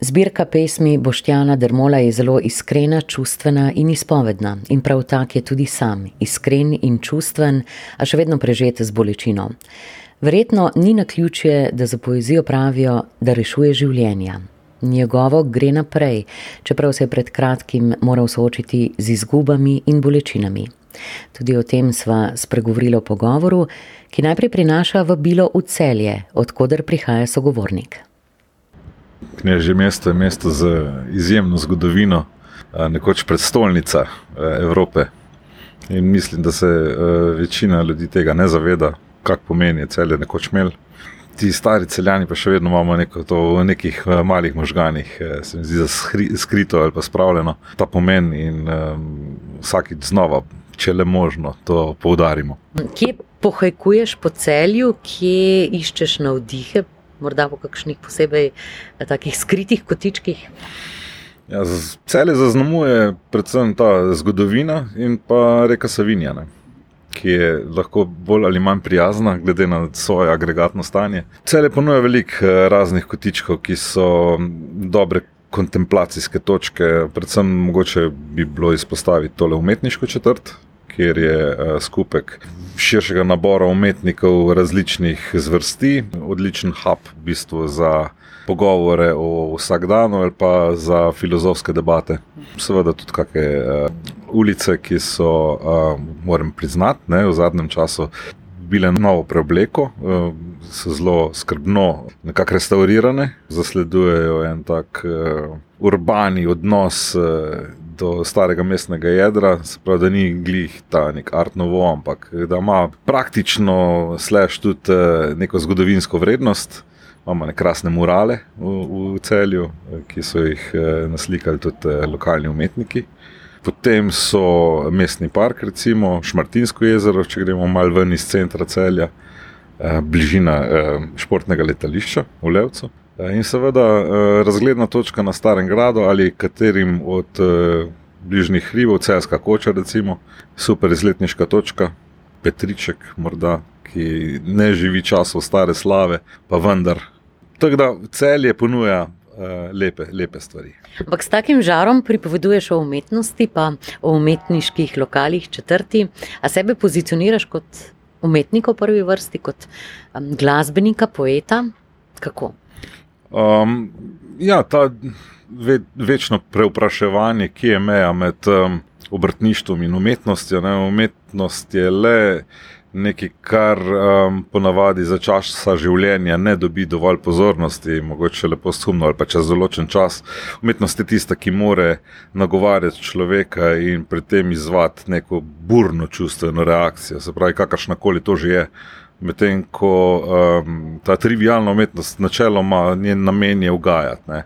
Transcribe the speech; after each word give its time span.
Zbirka 0.00 0.44
pesmi 0.44 0.98
Boštjana 0.98 1.56
Dermola 1.56 1.98
je 1.98 2.12
zelo 2.12 2.40
iskrena, 2.40 3.00
čustvena 3.00 3.72
in 3.74 3.90
izpovedna. 3.90 4.56
In 4.68 4.80
prav 4.80 5.02
tak 5.02 5.36
je 5.36 5.42
tudi 5.42 5.66
sam, 5.66 6.04
iskren 6.20 6.78
in 6.82 7.00
čustven, 7.02 7.64
a 7.96 8.06
še 8.06 8.20
vedno 8.20 8.38
prežet 8.38 8.78
z 8.78 8.94
bolečino. 8.94 9.48
Verjetno 10.20 10.70
ni 10.76 10.94
na 10.94 11.04
ključje, 11.04 11.70
da 11.72 11.86
za 11.86 11.98
poezijo 11.98 12.42
pravijo, 12.42 13.02
da 13.20 13.34
rešuje 13.34 13.74
življenja. 13.74 14.40
Njegovo 14.82 15.42
gre 15.42 15.72
naprej, 15.72 16.24
čeprav 16.62 16.92
se 16.94 17.04
je 17.04 17.10
pred 17.10 17.30
kratkim 17.34 17.94
moral 18.00 18.28
soočiti 18.28 18.92
z 18.98 19.10
izgubami 19.18 19.80
in 19.86 20.00
bolečinami. 20.00 20.68
Tudi 21.32 21.56
o 21.56 21.62
tem 21.62 21.90
sva 21.92 22.36
spregovorila 22.36 23.02
v 23.02 23.08
pogovoru, 23.10 23.64
ki 24.14 24.22
najprej 24.22 24.54
prinaša 24.54 25.02
vabilo 25.02 25.50
v 25.54 25.66
celje, 25.66 26.20
odkuder 26.34 26.86
prihaja 26.86 27.26
sogovornik. 27.26 28.07
Knežje 29.40 29.74
mesto 29.74 30.10
je 30.10 30.14
mesto 30.14 30.50
z 30.50 30.66
izjemno 31.12 31.56
zgodovino, 31.56 32.24
nekoč 32.90 33.24
predstolnica 33.24 34.04
Evrope. 34.60 35.04
In 35.88 36.10
mislim, 36.10 36.42
da 36.42 36.52
se 36.52 36.66
večina 37.38 37.82
ljudi 37.82 38.08
tega 38.08 38.34
ne 38.34 38.48
zaveda, 38.48 38.92
kaj 39.22 39.36
pomeni 39.48 39.86
celje 39.86 40.18
nekoč 40.18 40.48
imel. 40.52 40.70
Ti 41.38 41.52
stari 41.52 41.86
celjani 41.86 42.26
pa 42.26 42.34
še 42.34 42.50
vedno 42.50 42.70
imamo 42.70 42.96
neko 42.96 43.22
to 43.22 43.36
v 43.54 43.64
nekih 43.64 44.02
malih 44.24 44.56
možganih, 44.56 45.18
se 45.42 45.58
mi 45.58 45.64
zdi, 45.64 45.78
da 45.78 45.88
skrito 46.36 46.80
ali 46.82 46.92
pa 46.92 47.02
spravljeno 47.02 47.54
ta 47.76 47.86
pomen 47.86 48.32
in 48.34 48.66
vsakič 49.62 50.10
znova, 50.10 50.42
če 50.76 50.92
le 50.92 51.06
možno, 51.06 51.54
to 51.64 51.94
poudarimo. 52.02 52.58
Kje 52.74 53.14
pohajkuješ 53.40 54.16
po 54.18 54.34
celju, 54.34 54.96
kje 55.02 55.70
iščeš 55.78 56.18
navdihe, 56.26 56.82
morda 57.20 57.48
po 57.48 57.56
kakšnih 57.56 57.98
posebej 58.02 58.50
takih 59.08 59.36
skritih 59.36 59.84
kotičkih? 59.84 60.48
Ja, 61.48 61.64
celje 62.06 62.34
zaznamuje 62.36 63.14
predvsem 63.32 63.72
ta 63.74 64.14
zgodovina 64.14 64.88
in 64.96 65.16
pa 65.16 65.64
reka 65.66 65.88
Savinja, 65.88 66.34
ne, 66.36 66.44
ki 67.16 67.30
je 67.30 67.48
lahko 67.76 68.04
bolj 68.04 68.44
ali 68.44 68.60
manj 68.60 68.82
prijazna, 68.84 69.38
glede 69.38 69.66
na 69.66 69.86
svoje 69.92 70.32
agregatno 70.32 70.82
stanje. 70.82 71.24
Celje 71.44 71.70
ponuja 71.70 72.04
veliko 72.04 72.68
raznih 72.68 73.08
kotičkov, 73.08 73.62
ki 73.64 73.76
so 73.80 74.36
dobre 74.92 75.24
kontemplacijske 75.50 76.38
točke, 76.38 77.08
predvsem 77.14 77.48
mogoče 77.48 78.10
bi 78.12 78.44
bilo 78.44 78.72
izpostaviti 78.76 79.36
tole 79.36 79.56
umetniško 79.56 80.06
četrt, 80.06 80.52
kjer 80.96 81.18
je 81.18 81.56
skupek 81.80 82.38
širšega 82.78 83.24
nabora 83.26 83.66
umetnikov 83.66 84.52
različnih 84.54 85.30
zvrsti, 85.34 86.04
odličen 86.22 86.72
hub 86.82 87.10
v 87.16 87.24
bistvu 87.24 87.66
za 87.68 88.08
pogovore 88.46 89.12
o 89.16 89.56
vsakdanu 89.56 90.22
ali 90.22 90.30
pa 90.30 90.72
za 90.74 91.12
filozofske 91.12 91.72
debate. 91.72 92.18
Seveda 92.56 92.92
tudi 92.92 93.12
kake 93.12 93.44
ulice, 94.32 94.78
ki 94.78 94.98
so, 95.00 95.58
moram 96.24 96.52
priznati, 96.52 97.00
ne, 97.06 97.26
v 97.26 97.32
zadnjem 97.32 97.68
času 97.68 98.08
dobile 98.60 98.92
novo 98.92 99.22
preobleko, 99.24 99.90
so 100.70 100.92
zelo 100.92 101.30
skrbno 101.34 102.04
nekako 102.22 102.54
restavrirane, 102.54 103.30
zasledujejo 103.48 104.42
en 104.44 104.62
tak 104.62 105.04
urbani 105.78 106.46
odnos 106.46 107.16
do 107.98 108.24
starega 108.24 108.62
mestnega 108.62 109.08
jedra, 109.08 109.58
se 109.64 109.78
pravi, 109.84 110.00
da 110.00 110.10
ni 110.10 110.24
glih 110.44 110.74
ta 110.90 111.08
neki 111.12 111.34
art 111.36 111.56
nouveau, 111.58 111.92
ampak 111.92 112.28
da 112.48 112.60
ima 112.62 112.88
praktično 113.04 114.16
slash 114.18 114.60
tudi 114.62 114.94
neko 115.36 115.58
zgodovinsko 115.58 116.18
vrednost. 116.18 116.84
Imamo 117.26 117.44
ene 117.44 117.52
krasne 117.52 117.90
murale 117.90 118.38
v, 118.56 118.70
v 119.14 119.18
Celju, 119.20 119.66
ki 120.08 120.22
so 120.24 120.46
jih 120.46 120.62
naslikali 121.12 121.60
tudi 121.60 121.92
lokalni 122.08 122.48
umetniki. 122.48 123.04
Potem 123.66 124.08
so 124.14 124.88
mestni 124.94 125.28
park, 125.28 125.60
recimo 125.66 126.22
Šmartinsko 126.24 126.86
jezero, 126.86 127.24
če 127.26 127.42
gremo 127.44 127.66
malo 127.68 127.98
ven 127.98 128.14
iz 128.16 128.24
centra 128.30 128.64
Celja, 128.64 129.10
bližina 130.02 130.56
športnega 131.20 131.66
letališča 131.68 132.24
v 132.40 132.54
Levcu. 132.54 132.88
In 133.18 133.42
seveda 133.42 133.82
razgledna 134.46 134.86
točka 134.86 135.22
na 135.22 135.32
Starem 135.32 135.66
gradu 135.66 136.00
ali 136.06 136.30
katerim 136.30 137.00
od 137.04 137.26
bližnjih 138.22 138.64
hribov, 138.70 138.98
Celjska 138.98 139.38
koča 139.38 139.72
recimo, 139.72 140.20
super 140.56 140.92
izletniška 140.92 141.46
točka, 141.46 141.90
Petriček 142.42 142.96
morda, 143.16 143.60
ki 143.82 144.38
ne 144.46 144.72
živi 144.72 145.02
časov 145.02 145.42
stare 145.42 145.74
slave, 145.74 146.20
pa 146.48 146.56
vendar. 146.62 147.00
Tako 147.58 147.76
da 147.76 147.88
Celje 148.12 148.54
ponuja 148.54 149.08
lepe, 149.72 150.06
lepe 150.12 150.40
stvari. 150.40 150.76
Ampak 151.02 151.22
s 151.22 151.28
takim 151.28 151.62
žarom 151.62 152.04
pripoveduješ 152.06 152.70
o 152.70 152.78
umetnosti 152.78 153.48
pa 153.50 153.72
o 154.02 154.14
umetniških 154.14 154.94
lokalih, 154.98 155.50
četrti. 155.50 156.06
A 156.40 156.48
sebe 156.48 156.74
pozicioniraš 156.74 157.44
kot 157.50 157.82
umetnika 158.22 158.70
v 158.70 158.78
prvi 158.78 159.02
vrsti, 159.02 159.38
kot 159.38 159.66
glasbenika, 160.14 161.06
poeta? 161.06 161.64
Kako? 162.20 162.52
Ja, 164.38 164.62
ta 164.62 164.90
večno 165.94 166.40
prevpraševanje, 166.50 167.48
kje 167.48 167.72
je 167.72 167.78
meja 167.78 168.12
med 168.12 168.48
obrtništvom 169.10 169.82
in 169.82 169.94
umetnostjo, 169.94 170.60
ne, 170.60 170.76
umetnost 170.88 171.74
je 171.74 171.90
le 171.90 172.44
nekaj, 172.92 173.28
kar 173.40 173.78
ponavadi 174.52 175.04
za 175.04 175.18
časa 175.18 175.76
življenja 175.76 176.36
ne 176.40 176.54
dobi 176.56 176.86
dovolj 176.88 177.18
pozornosti, 177.24 178.00
mogoče 178.04 178.48
le 178.48 178.56
posthumno 178.56 179.06
ali 179.06 179.16
pa 179.18 179.26
čez 179.28 179.48
določen 179.48 179.88
čas. 179.92 180.22
Umetnost 180.62 180.98
je 180.98 181.06
tista, 181.12 181.36
ki 181.36 181.52
more 181.52 181.98
nagovarjati 182.32 183.04
človeka 183.04 183.74
in 183.76 184.04
pri 184.08 184.24
tem 184.24 184.52
izzvati 184.52 185.10
neko 185.12 185.42
burno 185.42 186.06
čustveno 186.06 186.64
reakcijo, 186.64 187.20
se 187.20 187.32
pravi, 187.32 187.56
kakršnakoli 187.60 188.24
to 188.24 188.36
že 188.36 188.48
je. 188.48 188.66
Medtem 189.20 189.64
ko 189.70 190.22
ta 191.04 191.16
trivialna 191.16 191.70
umetnost 191.70 192.18
načeloma, 192.18 192.94
njen 192.94 193.24
namen 193.24 193.62
je 193.62 193.70
ugajati, 193.70 194.22
ne. 194.28 194.44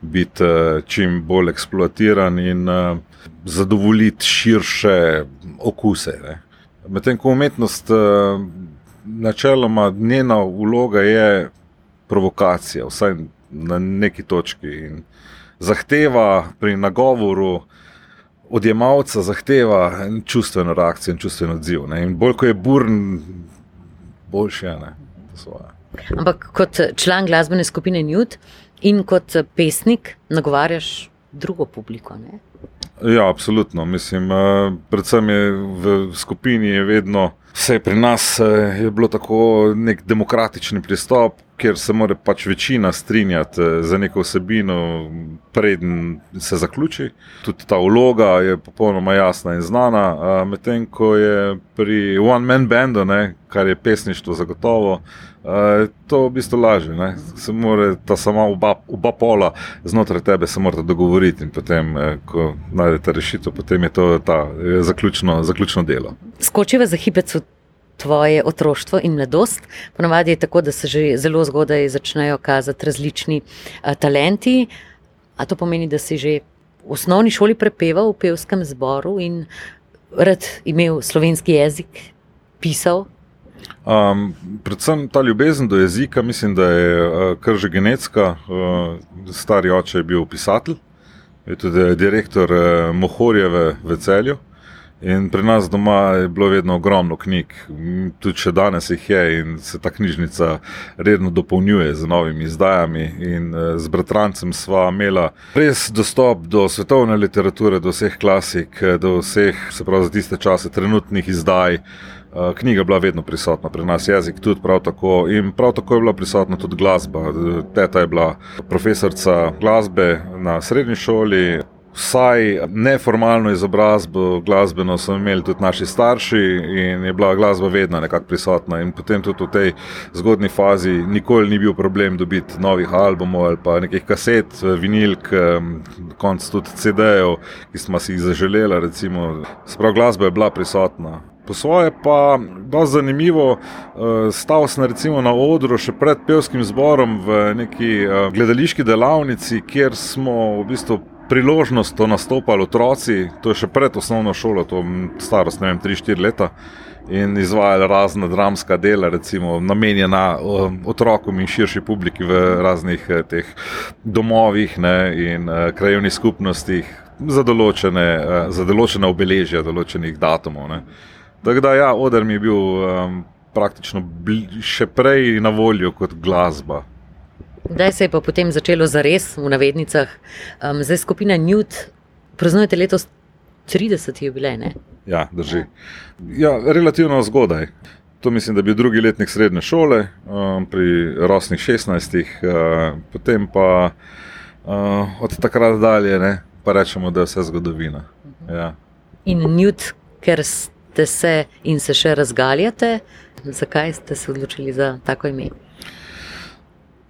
Biti 0.00 0.44
čim 0.86 1.22
bolj 1.26 1.50
eksploatiran 1.50 2.38
in 2.38 2.68
zadovoljiti 3.44 4.24
širše 4.24 5.24
okuse. 5.58 6.18
Medtem 6.88 7.16
ko 7.16 7.28
umetnost 7.28 7.88
načeloma, 9.04 9.90
njena 9.90 10.42
vloga 10.42 11.00
je 11.00 11.50
provokacija, 12.08 12.86
vsaj 12.86 13.14
na 13.50 13.78
neki 13.78 14.22
točki, 14.22 14.66
in 14.66 15.02
zahteva 15.58 16.44
pri 16.58 16.76
nagovoru 16.76 17.62
odjemalca, 18.50 19.22
zahteva 19.22 19.92
čustveno 20.24 20.74
reakcijo 20.74 21.12
in 21.12 21.18
čustveni 21.18 21.54
odziv, 21.54 21.86
ne, 21.88 22.02
in 22.02 22.16
bolj 22.16 22.32
ko 22.32 22.46
je 22.46 22.54
buren, 22.54 23.20
boljše 24.30 24.76
ne, 24.80 24.94
po 25.30 25.36
svoje. 25.36 25.68
Ampak 26.18 26.50
kot 26.54 26.80
član 26.96 27.26
glasbene 27.26 27.64
skupine 27.64 28.02
Nude 28.02 28.38
in 28.80 29.02
kot 29.04 29.36
pesnik 29.54 30.16
nagovarjaš 30.28 31.10
drugo 31.32 31.64
publiko, 31.64 32.14
ne? 32.16 32.38
Ja, 33.14 33.30
absolutno, 33.30 33.84
mislim 33.84 34.28
predvsem 34.90 35.28
je 35.28 35.50
v 35.52 36.12
skupini 36.14 36.68
je 36.68 36.84
vedno, 36.84 37.30
vsaj 37.52 37.80
pri 37.82 37.96
nas 37.96 38.40
je 38.80 38.90
bilo 38.90 39.08
tako, 39.08 39.72
neki 39.76 40.02
demokratični 40.06 40.82
pristop, 40.82 41.40
kjer 41.60 41.78
se 41.78 41.92
mora 41.92 42.14
pač 42.14 42.46
večina 42.46 42.92
strinjati 42.92 43.62
z 43.82 43.98
neko 43.98 44.24
vsebino, 44.24 45.10
preden 45.52 46.20
se 46.40 46.56
zaključi. 46.56 47.10
Tudi 47.44 47.66
ta 47.66 47.76
vloga 47.76 48.40
je 48.40 48.56
popolnoma 48.56 49.14
jasna 49.14 49.54
in 49.54 49.60
znana, 49.60 50.44
medtem 50.44 50.86
ko 50.86 51.14
je 51.16 51.58
pri 51.76 52.18
one 52.18 52.46
man 52.46 52.68
bandu, 52.68 53.04
ne, 53.04 53.34
kar 53.48 53.68
je 53.68 53.76
pesništvo 53.76 54.34
zagotovo, 54.34 55.00
to 56.06 56.24
v 56.26 56.30
bistvu 56.30 56.60
lažje, 56.60 56.94
ne, 56.94 57.14
se 57.36 57.52
morata 57.52 58.16
samo 58.16 58.48
oba, 58.52 58.74
oba 58.88 59.12
pola 59.12 59.52
znotraj 59.84 60.20
tebe 60.20 60.46
se 60.46 60.60
morata 60.60 60.82
dogovoriti 60.82 61.44
in 61.44 61.50
potem, 61.50 61.94
ko 62.24 62.54
najdeta 62.72 63.12
rešitev, 63.12 63.52
potem 63.52 63.82
je 63.82 63.88
to 63.88 64.18
ta 64.18 64.46
zaključno, 64.80 65.42
zaključno 65.42 65.82
delo. 65.82 66.14
Skočiva 66.40 66.86
za 66.86 66.96
hipec 66.96 67.36
tvoje 68.00 68.42
otroštvo 68.44 69.00
in 69.02 69.14
mladost. 69.14 69.60
Ponavadi 69.96 70.34
je 70.34 70.40
tako, 70.46 70.60
da 70.60 70.72
se 70.72 70.88
že 70.88 71.16
zelo 71.16 71.44
zgodaj 71.44 71.88
začnejo 71.88 72.38
kazati 72.38 72.86
različni 72.86 73.40
talenti. 73.98 74.66
A 75.36 75.44
to 75.44 75.56
pomeni, 75.56 75.88
da 75.88 75.98
si 75.98 76.18
že 76.18 76.40
v 76.84 76.96
osnovni 76.96 77.30
šoli 77.30 77.54
prepeval 77.54 78.12
v 78.12 78.18
pevskem 78.26 78.64
zboru 78.64 79.18
in 79.20 79.44
rad 80.16 80.44
imel 80.64 81.02
slovenski 81.02 81.52
jezik, 81.52 82.12
pisal? 82.60 83.06
predvsem 84.64 85.08
ta 85.08 85.22
ljubezen 85.22 85.68
do 85.68 85.76
jezika, 85.76 86.22
mislim, 86.22 86.54
da 86.54 86.64
je 86.64 87.36
kar 87.40 87.56
že 87.56 87.68
genetska, 87.68 88.36
stari 89.32 89.70
oče 89.70 89.98
je 89.98 90.02
bil 90.02 90.26
pisatelj, 90.26 90.76
je 91.46 91.56
tudi 91.56 91.96
direktor 91.96 92.50
Mohorjeve 92.92 93.76
v 93.84 93.96
Celju. 93.96 94.36
In 95.02 95.30
pri 95.30 95.42
nas 95.42 95.70
doma 95.70 96.12
je 96.12 96.28
bilo 96.28 96.48
vedno 96.48 96.74
ogromno 96.74 97.16
knjig, 97.16 97.54
tudi 98.20 98.36
še 98.36 98.52
danes 98.52 98.90
jih 98.90 99.06
je, 99.10 99.22
in 99.38 99.54
se 99.58 99.78
ta 99.80 99.90
knjižnica 99.90 100.58
redno 100.96 101.30
dopolnjuje 101.30 101.94
z 101.94 102.06
novimi 102.06 102.44
izdajami. 102.44 103.06
In 103.18 103.54
eh, 103.54 103.78
z 103.78 103.88
bratrancem 103.88 104.52
sva 104.52 104.90
imela 104.92 105.30
res 105.56 105.88
dostop 105.90 106.44
do 106.44 106.66
svetovne 106.68 107.16
literature, 107.16 107.80
do 107.80 107.94
vseh 107.94 108.18
klasik, 108.20 108.82
eh, 108.82 108.98
do 109.00 109.18
vseh, 109.22 109.56
se 109.72 109.84
pravi, 109.84 110.04
za 110.04 110.12
tiste 110.18 110.36
čase, 110.36 110.68
trenutnih 110.68 111.28
izdaj. 111.28 111.80
Eh, 111.80 112.52
knjiga 112.60 112.80
je 112.80 112.84
bila 112.84 112.98
vedno 112.98 113.22
prisotna 113.22 113.72
pri 113.72 113.88
nas, 113.88 114.08
jezik 114.08 114.40
tudi 114.40 114.60
prav 114.60 114.84
tako. 114.84 115.24
In 115.32 115.52
prav 115.56 115.72
tako 115.80 115.94
je 115.94 116.00
bila 116.00 116.12
prisotna 116.12 116.56
tudi 116.56 116.76
glasba. 116.76 117.32
Teta 117.74 118.04
je 118.04 118.06
bila 118.06 118.36
profesorica 118.68 119.52
glasbe 119.60 120.20
na 120.36 120.60
srednji 120.60 120.94
šoli, 120.94 121.62
Vsaj 121.94 122.68
neformalno 122.68 123.50
izobrazbo 123.50 124.40
glasbeno 124.40 124.98
so 124.98 125.16
imeli 125.16 125.42
tudi 125.44 125.62
naši 125.62 125.86
starši 125.86 126.38
in 126.62 127.04
je 127.04 127.12
bila 127.12 127.34
glasba 127.34 127.68
vedno 127.68 128.00
nekako 128.00 128.26
prisotna. 128.26 128.80
In 128.80 128.92
potem 128.92 129.22
tudi 129.22 129.44
v 129.44 129.50
tej 129.50 129.72
zgodni 130.14 130.48
fazi 130.48 130.90
nikoli 130.90 131.50
ni 131.50 131.58
bil 131.58 131.74
problem 131.74 132.16
dobiti 132.16 132.60
novih 132.60 132.92
albumov 132.92 133.46
ali 133.46 133.56
pa 133.64 133.80
nekih 133.80 134.04
kaset, 134.06 134.62
vinilk, 134.62 135.28
konc 136.18 136.50
tudi 136.50 136.70
CD-jev, 136.76 137.36
ki 137.72 137.78
smo 137.78 137.98
si 137.98 138.12
jih 138.12 138.20
zaželeli. 138.20 138.90
Sprav 139.66 139.92
glasba 139.92 140.24
je 140.24 140.30
bila 140.30 140.50
prisotna. 140.50 141.20
Po 141.46 141.54
svoje 141.54 141.90
pa 142.02 142.38
je 142.80 142.86
zanimivo, 142.86 143.58
eh, 143.58 144.32
stal 144.32 144.68
sem 144.68 144.86
na 145.22 145.32
odru 145.34 145.78
še 145.78 145.92
pred 145.92 146.18
pevskim 146.26 146.62
zborom 146.64 147.18
v 147.26 147.54
neki 147.54 148.04
eh, 148.04 148.30
gledališki 148.30 148.84
delavnici, 148.84 149.60
kjer 149.66 149.96
smo 149.96 150.62
v 150.62 150.68
bistvu 150.68 151.00
priložnost 151.30 151.96
to 151.96 152.06
nastopali 152.06 152.62
otroci, 152.62 153.28
to 153.42 153.54
je 153.54 153.62
še 153.62 153.68
pred 153.70 153.96
osnovno 153.96 154.34
šolo, 154.34 154.64
to 154.66 154.82
je 154.82 155.10
starost, 155.22 155.62
ne 155.62 155.70
vem, 155.70 155.78
3-4 155.82 156.20
leta. 156.20 156.50
In 157.10 157.38
izvajali 157.38 157.86
razne 157.90 158.28
dramska 158.30 158.76
dela, 158.76 159.08
recimo, 159.10 159.56
namenjena 159.60 160.24
um, 160.38 160.76
otrokom 160.86 161.40
in 161.40 161.48
širši 161.50 161.80
publiki 161.82 162.26
v 162.26 162.42
raznih 162.62 163.06
eh, 163.08 163.22
teh 163.26 163.48
domovih 164.04 164.76
ne, 164.78 164.96
in 165.18 165.48
uh, 165.48 165.70
krajovnih 165.74 166.12
skupnostih 166.12 166.92
za 167.18 167.42
določene, 167.42 168.06
uh, 168.18 168.38
za 168.54 168.66
določene 168.68 169.10
obeležja, 169.10 169.64
določenih 169.66 170.20
datumov. 170.22 170.68
Ne. 170.70 170.82
Tako 171.46 171.64
da, 171.66 171.74
ja, 171.78 171.90
oder 171.94 172.26
mi 172.26 172.36
je 172.36 172.44
bil 172.46 172.60
um, 172.60 173.18
praktično 173.56 174.04
še 174.62 174.86
prej 174.86 175.40
na 175.42 175.50
voljo 175.54 175.94
kot 175.96 176.14
glasba. 176.14 176.84
Kdaj 177.70 177.92
se 177.92 178.04
je 178.04 178.10
pa 178.10 178.20
potem 178.20 178.50
začelo 178.52 178.86
za 178.86 179.02
res, 179.02 179.36
v 179.38 179.46
navednicah, 179.50 180.10
um, 180.58 180.82
zdaj 180.82 181.04
skupina 181.06 181.38
Newt, 181.38 181.86
praznujete 182.36 182.76
letos 182.76 183.06
30 183.70 184.24
jubilej? 184.24 184.74
Ja, 185.06 185.28
drži. 185.32 185.64
Ja, 186.34 186.58
relativno 186.58 187.22
zgodaj. 187.22 187.68
To 188.20 188.30
mislim, 188.30 188.54
da 188.54 188.58
je 188.58 188.62
bil 188.62 188.74
drugi 188.74 189.00
letnik 189.00 189.30
srednje 189.30 189.62
šole, 189.62 190.08
um, 190.26 190.66
pri 190.66 191.14
rosnih 191.14 191.60
16, 191.60 192.18
uh, 192.18 192.98
potem 193.12 193.46
pa 193.46 193.90
uh, 194.64 195.22
od 195.22 195.38
takrat 195.40 195.80
dalje, 195.80 196.18
ne, 196.18 196.42
pa 196.64 196.72
rečemo, 196.72 197.10
da 197.10 197.20
je 197.20 197.30
vse 197.30 197.42
zgodovina. 197.42 198.04
Ja. 198.50 198.74
In 199.24 199.46
Newt, 199.54 199.92
ker 200.20 200.42
ste 200.44 201.06
se 201.06 201.44
in 201.64 201.80
se 201.80 201.94
še 201.94 202.14
razgaljate, 202.18 202.98
zakaj 203.44 203.92
ste 203.92 204.16
se 204.16 204.30
odločili 204.32 204.72
za 204.72 204.98
tako 205.06 205.30
ime? 205.30 205.50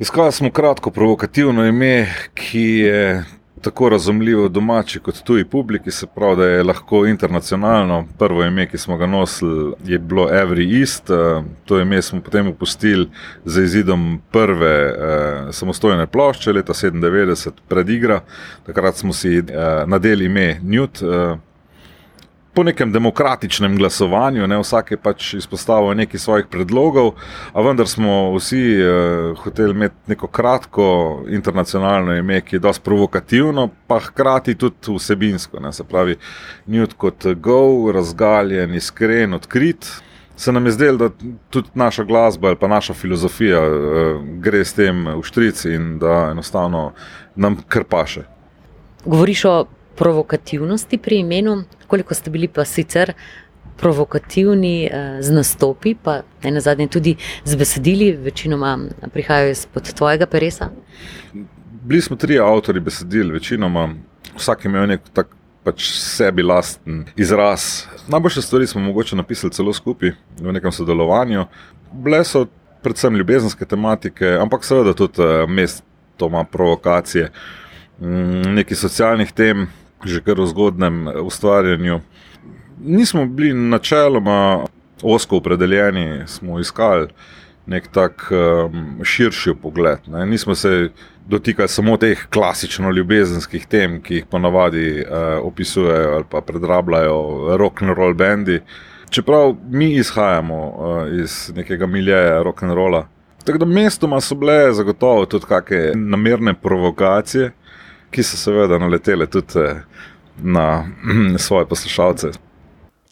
Iskali 0.01 0.33
smo 0.33 0.51
kratko, 0.51 0.91
provokativno 0.91 1.67
ime, 1.67 2.15
ki 2.35 2.61
je 2.61 3.25
tako 3.61 3.89
razumljivo 3.89 4.49
domači 4.49 5.01
kot 5.01 5.23
tuji 5.23 5.45
publiki, 5.45 5.91
se 5.91 6.07
pravi, 6.15 6.37
da 6.37 6.45
je 6.45 6.63
lahko 6.63 7.07
internacionalno. 7.07 8.07
Prvo 8.19 8.45
ime, 8.45 8.67
ki 8.69 8.79
smo 8.79 8.97
ga 8.97 9.07
nosili, 9.07 9.73
je 9.85 9.99
bilo 9.99 10.29
Every 10.29 10.81
East, 10.81 11.11
eh, 11.11 11.43
to 11.65 11.81
ime 11.81 12.03
smo 12.03 12.21
potem 12.21 12.49
opustili 12.49 13.11
z 13.45 13.63
izidom 13.63 14.23
prve 14.33 14.73
eh, 14.89 15.53
samostojne 15.53 16.07
plošče 16.07 16.53
leta 16.53 16.73
97, 16.73 17.51
predigra. 17.69 18.21
Takrat 18.67 18.97
smo 18.97 19.13
si 19.13 19.37
eh, 19.39 19.45
nadeli 19.87 20.25
ime 20.25 20.61
Newt. 20.63 21.03
Eh, 21.03 21.50
po 22.61 22.65
nekem 22.65 22.93
demokratičnem 22.93 23.77
glasovanju, 23.77 24.47
ne, 24.47 24.59
vsak 24.61 24.91
je 24.91 24.97
pač 25.01 25.31
izpostavil 25.39 25.95
nekaj 25.97 26.21
svojih 26.21 26.49
predlogov, 26.53 27.15
a 27.57 27.63
vendar 27.65 27.89
smo 27.89 28.35
vsi 28.35 28.61
uh, 28.77 29.39
hoteli 29.41 29.73
imeti 29.73 30.13
neko 30.13 30.29
kratko 30.29 30.89
internacionalno 31.33 32.19
ime, 32.21 32.43
ki 32.45 32.59
je 32.59 32.61
dosti 32.61 32.85
provokativno, 32.85 33.71
pa 33.89 33.97
hkrati 34.05 34.59
tudi 34.61 34.93
vsebinsko. 34.99 35.63
Ne, 35.65 35.73
se 35.73 35.89
pravi, 35.89 36.19
njut 36.67 36.93
kot 37.01 37.31
go, 37.41 37.89
razgaljen, 37.97 38.77
iskren, 38.77 39.41
odkrit. 39.41 39.89
Se 40.37 40.53
nam 40.53 40.69
je 40.69 40.77
zdelo, 40.77 41.09
da 41.09 41.33
tudi 41.51 41.73
naša 41.75 42.05
glasba 42.05 42.53
ali 42.53 42.61
pa 42.61 42.69
naša 42.69 42.93
filozofija 42.95 43.65
uh, 43.65 44.21
gre 44.45 44.65
s 44.65 44.77
tem 44.77 45.07
v 45.17 45.25
štrici 45.25 45.73
in 45.81 45.97
da 45.99 46.29
enostavno 46.37 46.91
nam 47.37 47.63
krpaše. 47.69 48.29
Govoriš 49.05 49.45
o 49.45 49.59
provokativnosti 49.97 50.99
pri 50.99 51.19
imenu, 51.19 51.63
koliko 51.87 52.15
ste 52.15 52.31
bili 52.31 52.49
pa 52.49 52.65
sicer 52.65 53.13
provokativni 53.81 54.91
uh, 54.93 55.25
z 55.25 55.33
nastopi, 55.33 55.95
pa 55.95 56.21
na 56.45 56.61
zadnje 56.61 56.89
tudi 56.89 57.17
z 57.45 57.57
besedili, 57.57 58.13
večinoma 58.13 58.79
prihajajo 59.13 59.51
izpod 59.51 59.93
tvojega 59.95 60.27
peresa? 60.27 60.71
Bili 61.83 62.01
smo 62.03 62.17
tri 62.17 62.39
avtori 62.39 62.81
besedil, 62.81 63.33
večinoma 63.33 63.89
vsak 64.37 64.65
imel 64.65 64.87
nek 64.87 65.13
tak. 65.13 65.37
Pač 65.61 65.91
sebi 65.93 66.41
lasten 66.43 67.03
izraz. 67.21 67.85
Najboljše 68.09 68.43
stvari 68.43 68.67
smo 68.67 68.81
mogoče 68.81 69.17
napisali 69.17 69.53
celo 69.53 69.73
skupaj 69.77 70.15
v 70.41 70.53
nekem 70.57 70.73
sodelovanju. 70.73 71.45
Bile 71.93 72.23
so 72.25 72.47
predvsem 72.83 73.17
ljubezenske 73.17 73.65
tematike, 73.65 74.39
ampak 74.41 74.65
seveda 74.65 74.95
tudi 74.97 75.21
uh, 75.21 75.45
mestoma 75.49 76.45
provokacije, 76.45 77.29
mm, 78.01 78.55
nekaj 78.57 78.77
socialnih 78.77 79.33
tem, 79.33 79.67
že 80.05 80.21
kar 80.25 80.41
v 80.41 80.47
zgodnem 80.47 81.09
eh, 81.09 81.21
ustvarjanju. 81.21 82.01
Nismo 82.81 83.27
bili 83.27 83.53
načeloma 83.55 84.65
osko 85.03 85.37
opredeljeni, 85.37 86.27
smo 86.27 86.61
iskali 86.61 87.09
nek 87.67 87.89
tak 87.93 88.27
um, 88.33 89.05
širši 89.05 89.55
pogled. 89.63 89.99
Ne. 90.07 90.27
Nismo 90.27 90.55
se 90.55 90.91
dotikali 91.29 91.69
samo 91.69 91.97
teh 91.97 92.27
klasično 92.33 92.91
ljubezenskih 92.91 93.67
tem, 93.67 94.01
ki 94.03 94.15
jih 94.15 94.27
ponavadi 94.31 95.05
uh, 95.05 95.39
opisujejo 95.47 96.15
ali 96.15 96.43
predrabljajo 96.47 97.57
rock 97.57 97.83
and 97.83 97.95
roll 97.97 98.15
bendi. 98.15 98.61
Čeprav 99.11 99.55
mi 99.71 99.93
izhajamo 99.95 100.59
uh, 100.67 101.21
iz 101.23 101.53
nekega 101.55 101.87
miljeja 101.87 102.43
rock 102.43 102.63
and 102.63 102.75
rolla. 102.75 103.07
Tako 103.45 103.59
da 103.59 103.67
mestoma 103.67 104.21
so 104.21 104.35
bile 104.35 104.73
zagotovo 104.73 105.27
tudi 105.27 105.47
kakšne 105.49 105.93
namerne 105.95 106.55
provokacije, 106.55 107.53
ki 108.11 108.23
so 108.23 108.37
seveda 108.37 108.79
naletele 108.79 109.27
tudi 109.27 109.59
eh, 109.59 109.83
na 110.43 110.87
svoje 111.47 111.67
poslušalce. 111.67 112.33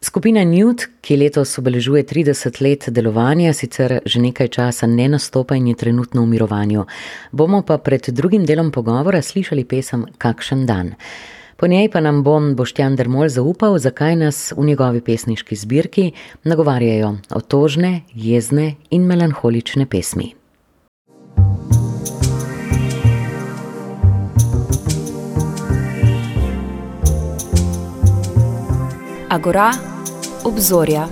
Skupina 0.00 0.44
Newt, 0.46 0.84
ki 1.02 1.16
letos 1.18 1.56
obeležuje 1.58 2.04
30 2.06 2.60
let 2.62 2.84
delovanja, 2.94 3.50
sicer 3.52 3.98
že 4.06 4.20
nekaj 4.22 4.48
časa 4.54 4.86
ne 4.86 5.08
nastopa 5.10 5.56
in 5.58 5.66
je 5.66 5.74
trenutno 5.74 6.22
v 6.22 6.30
mirovanju. 6.36 6.86
Bomo 7.32 7.64
pa 7.66 7.78
pred 7.82 8.06
drugim 8.14 8.46
delom 8.46 8.70
pogovora 8.70 9.22
slišali 9.22 9.64
pesem 9.64 10.06
Kakšen 10.18 10.66
dan. 10.66 10.94
Po 11.58 11.66
njej 11.66 11.90
pa 11.90 11.98
nam 12.00 12.22
bom 12.22 12.54
Boštjan 12.54 12.94
Dermol 12.94 13.26
zaupal, 13.28 13.74
zakaj 13.82 14.14
nas 14.16 14.52
v 14.54 14.70
njegovi 14.70 15.02
pesniški 15.02 15.58
zbirki 15.58 16.12
nagovarjajo 16.46 17.16
otožne, 17.34 18.06
jezne 18.14 18.76
in 18.90 19.02
melanholične 19.02 19.90
pesmi. 19.90 20.37
Agora 29.30 29.72
obzorja. 30.44 31.08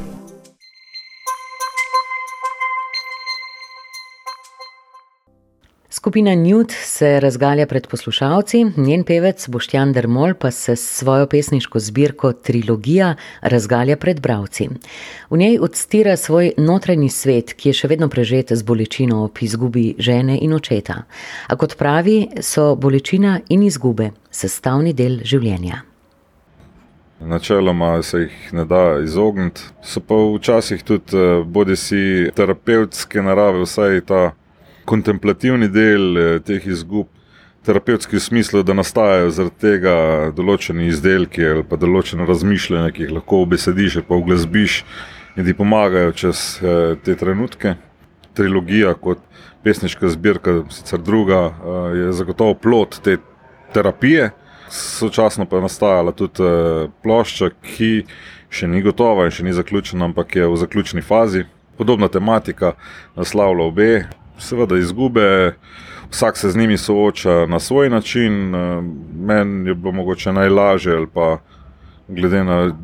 Skupina 5.91 6.31
Newt 6.31 6.73
se 6.85 7.21
razgalja 7.21 7.67
pred 7.67 7.87
poslušalci, 7.87 8.65
njen 8.77 9.05
pevec 9.05 9.49
Boštjan 9.49 9.93
Dermol 9.93 10.35
pa 10.35 10.51
se 10.51 10.77
s 10.77 10.97
svojo 10.97 11.27
pesniško 11.27 11.79
zbirko 11.79 12.33
Trilogija 12.33 13.15
razgalja 13.41 13.97
pred 13.97 14.21
bravci. 14.21 14.69
V 15.31 15.39
njej 15.39 15.59
odstira 15.61 16.17
svoj 16.17 16.53
notranji 16.57 17.09
svet, 17.09 17.53
ki 17.53 17.69
je 17.69 17.73
še 17.73 17.89
vedno 17.89 18.09
prežet 18.09 18.53
z 18.53 18.63
bolečino 18.63 19.25
ob 19.25 19.37
izgubi 19.41 19.95
žene 19.99 20.39
in 20.41 20.57
očeta. 20.57 21.03
A 21.49 21.57
kot 21.57 21.77
pravi, 21.77 22.29
so 22.41 22.77
bolečina 22.77 23.41
in 23.49 23.63
izgube 23.63 24.11
sestavni 24.31 24.97
del 24.97 25.21
življenja. 25.25 25.83
Načeloma 27.21 28.03
se 28.03 28.19
jih 28.19 28.53
ne 28.53 28.65
da 28.65 28.99
izogniti, 29.05 29.61
so 29.83 30.01
pa 30.01 30.15
včasih 30.37 30.83
tudi 30.85 31.17
eh, 31.17 31.45
bodi 31.45 31.77
si 31.77 32.31
terapevtske 32.37 33.23
narave, 33.23 33.63
vsaj 33.65 34.01
ta 34.07 34.33
kontemplativni 34.85 35.69
del 35.69 36.19
eh, 36.19 36.41
teh 36.41 36.67
izgub. 36.67 37.07
terapevtski 37.67 38.21
smislu, 38.21 38.63
da 38.63 38.75
nastajajo 38.79 39.31
zaradi 39.35 39.59
tega 39.59 39.95
določeni 40.37 40.85
izdelki 40.87 41.43
ali 41.43 41.65
pa 41.67 41.75
določene 41.77 42.23
razmišljanja, 42.23 42.93
ki 42.95 43.03
jih 43.03 43.15
lahko 43.17 43.41
obesediš, 43.43 43.97
pa 44.07 44.15
vglazbiš 44.15 44.85
in 45.35 45.45
ti 45.45 45.55
pomagajo 45.55 46.13
čez 46.13 46.61
eh, 46.63 46.95
te 47.03 47.17
trenutke. 47.19 47.75
Trilogija 48.39 48.95
kot 48.95 49.19
pesniška 49.65 50.13
zbirka, 50.15 50.61
sicer 50.71 51.03
druga, 51.03 51.41
je 51.97 52.13
zagotovo 52.15 52.55
plot 52.55 53.01
te 53.03 53.17
terapije. 53.75 54.31
Sočasno 54.69 55.47
pa 55.47 55.57
je 55.57 55.63
nastajala 55.63 56.13
tudi 56.13 56.43
eh, 56.43 56.89
plošča, 57.03 57.51
ki 57.63 58.07
še 58.51 58.69
ni 58.69 58.83
gotova 58.83 59.27
in 59.27 59.35
še 59.35 59.45
ni 59.47 59.53
zaključena, 59.53 60.05
ampak 60.09 60.37
je 60.37 60.47
v 60.49 60.57
zaključni 60.57 61.03
fazi. 61.03 61.45
Podobna 61.77 62.09
tematika 62.09 62.73
naslavlja 63.17 63.65
obe, 63.67 63.91
seveda 64.39 64.79
izgube 64.79 65.57
vsak 66.11 66.37
se 66.37 66.51
z 66.51 66.57
njimi 66.57 66.79
sooča 66.79 67.47
na 67.47 67.61
svoj 67.61 67.91
način. 67.91 68.55
Eh, 68.55 68.83
meni 69.17 69.71
je 69.71 69.75
bilo 69.75 69.93
mogoče 69.93 70.33
najlažje, 70.33 70.97
ali 70.97 71.07
pa 71.07 71.39
glede 72.09 72.45
na 72.45 72.77